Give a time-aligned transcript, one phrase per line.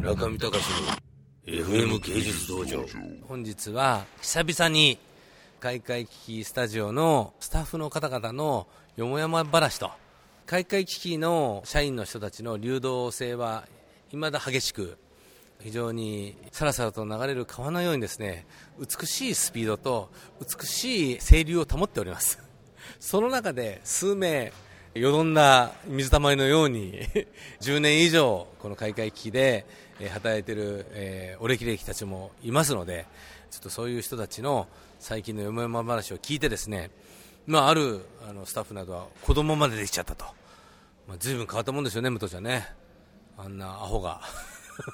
[0.00, 0.64] 中見隆
[1.46, 2.82] の FM 芸術道場。
[3.28, 4.98] 本日は久々に
[5.60, 8.66] 開会危機スタジオのスタッフの方々の
[8.96, 9.90] よもやま話と
[10.46, 13.64] 開会危機の社員の人たちの流動性は
[14.08, 14.96] 未だ激しく
[15.60, 18.46] 非常にさらさらと流れる川のようにですね
[18.78, 20.10] 美しいスピードと
[20.40, 22.42] 美しい清流を保っております。
[22.98, 24.50] その中で数名
[24.94, 27.00] よどんだ水たまりのように
[27.62, 29.64] 10年以上この開会危機で
[30.10, 33.06] 働いている、えー、お歴々たちもいますので
[33.50, 34.66] ちょっとそういう人たちの
[34.98, 36.90] 最近のよもやま話を聞いてですね、
[37.46, 40.24] まあ、あるあのスタッフなどは子供までできちゃったと、
[41.06, 42.74] まあ、随分変わったもんですよね武藤ちゃんね。
[43.38, 44.20] あんなアホが。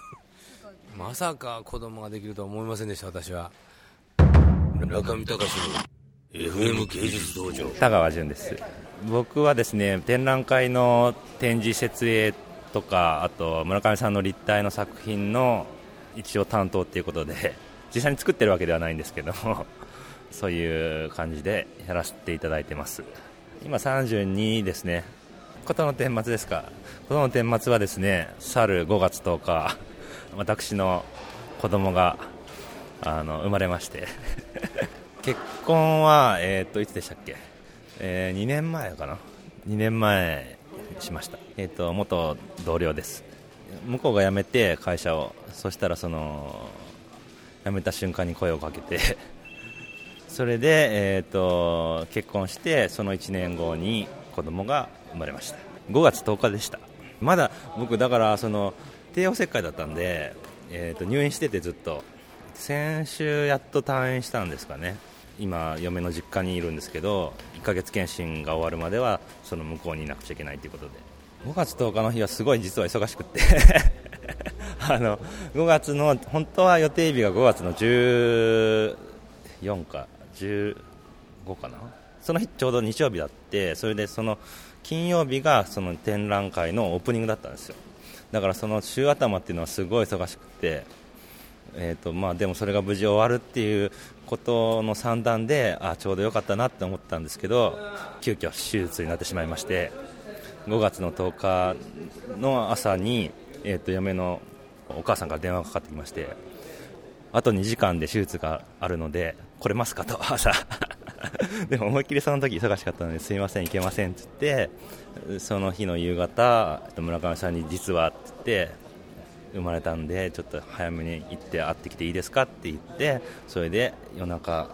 [0.97, 3.51] まさか子供ができるとは思いませんでした私は。
[4.79, 5.75] 中見隆の
[6.33, 7.69] FM 芸術道場。
[7.71, 8.55] 田川淳です
[9.05, 12.35] 僕はですね展覧会の展示設営
[12.73, 15.67] とかあと村上さんの立体の作品の
[16.17, 17.55] 一応担当っていうことで
[17.95, 19.67] 実際に作ってるわけではないんですけども
[20.33, 23.05] そういう感じでやらせていただいてます。
[23.65, 25.05] 今32ですね。
[25.65, 26.65] ことの顛末ですか。
[27.09, 29.77] ことの顛末はですね去る5月10日
[30.37, 31.05] 私の
[31.61, 32.19] 子供が
[33.03, 34.09] あの生まれまして。
[35.23, 37.37] 結婚は、えー、っといつでしたっけ
[37.99, 39.19] えー、2年前かな
[39.69, 40.59] ？2年前
[41.01, 43.25] しました、えーと、元同僚です。
[43.87, 45.35] 向こうが辞めて会社を。
[45.53, 46.69] そしたらその
[47.65, 48.99] 辞めた瞬間に声をかけて。
[50.29, 55.57] それで、えーと、結婚してその1年後に子供が生まれました。
[55.91, 56.79] 5月10日でした。
[57.21, 58.75] まだ僕だからその
[59.15, 60.35] 帝王切開だったんで、
[60.71, 62.05] えーと入院しててずっと。
[62.55, 64.97] 先週やっと退院したんですかね。
[65.39, 70.93] 今、嫁の実家にいるんですけど1ヶ月検診が終わるまではその向こうにいなくちゃいけないということで。
[71.47, 73.41] 5月10日の日はすごい実は忙しくて。
[74.89, 75.19] あの
[75.55, 78.97] 5月の本当は予定日が5月の14
[79.87, 80.07] か
[80.37, 80.77] 15
[81.61, 81.79] かな？
[82.21, 84.39] その日ちょうど日曜日だってそれでその
[84.83, 87.77] 金曜日がその展覧会のオープニングだったんですよ。
[88.33, 90.85] だからその週頭っていうのはすごい忙しくて
[91.75, 93.93] えーとまあ、でもそれが無事終わるっていう
[94.27, 97.79] ことの算段であちょうどよかったなって思ったんですけど
[98.21, 99.93] 急遽手術になってしまいまして
[100.67, 101.77] 5月の10日
[102.41, 103.31] の朝に、
[103.63, 104.41] えーと、嫁の
[104.89, 106.29] お母さんから電話がかかってきまして
[107.33, 110.53] あと2時間で手術があるので来れますかと朝。
[111.69, 118.86] でも思いっきりその時忙しかったのですいません行けませんって言ってその日の夕方村上さんに実はって言って
[119.57, 124.69] 生まれたんでちょっと早めに行って会ってきていいですかって言ってそれで夜中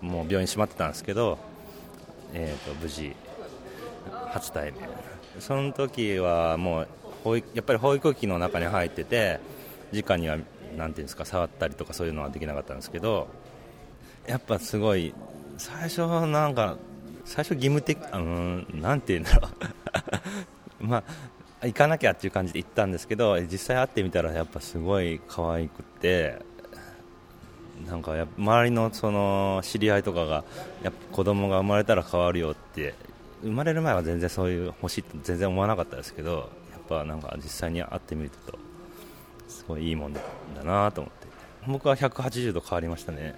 [0.00, 1.38] もう病院閉まってたんですけど、
[2.32, 3.14] えー、と無事
[4.32, 4.88] 初対面。
[5.40, 6.88] その時はもう
[7.54, 9.40] やっぱり保育器の中に入ってて
[9.92, 10.38] 直には
[10.76, 13.28] なんていうんですか触ったりとかそういうのはできなかったんですけど
[14.26, 15.14] やっぱすごい
[15.56, 16.76] 最初なんか
[17.24, 19.48] 最初義務的うんなんて言うんだろ
[20.80, 20.84] う。
[20.86, 21.04] まあ
[21.62, 26.38] 行かなきゃっていう感じで行ったんですけど実際会ってみたらやっぱすごい可愛くて
[27.86, 30.44] なんかや周りのその知り合いとかが
[30.82, 32.94] やっぱ子供が生まれたら変わるよって
[33.42, 38.58] 生まれる前は全然そういう欲しいって全然思わなかったですけどやっぱなんか実際に会ってみると
[39.48, 40.20] すごいいいもんだ
[40.64, 41.28] なと思って。
[41.66, 43.36] 僕は180度変わりましたね。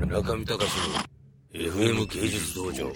[0.00, 1.10] 中見隆の
[1.52, 2.92] FM 芸術道場。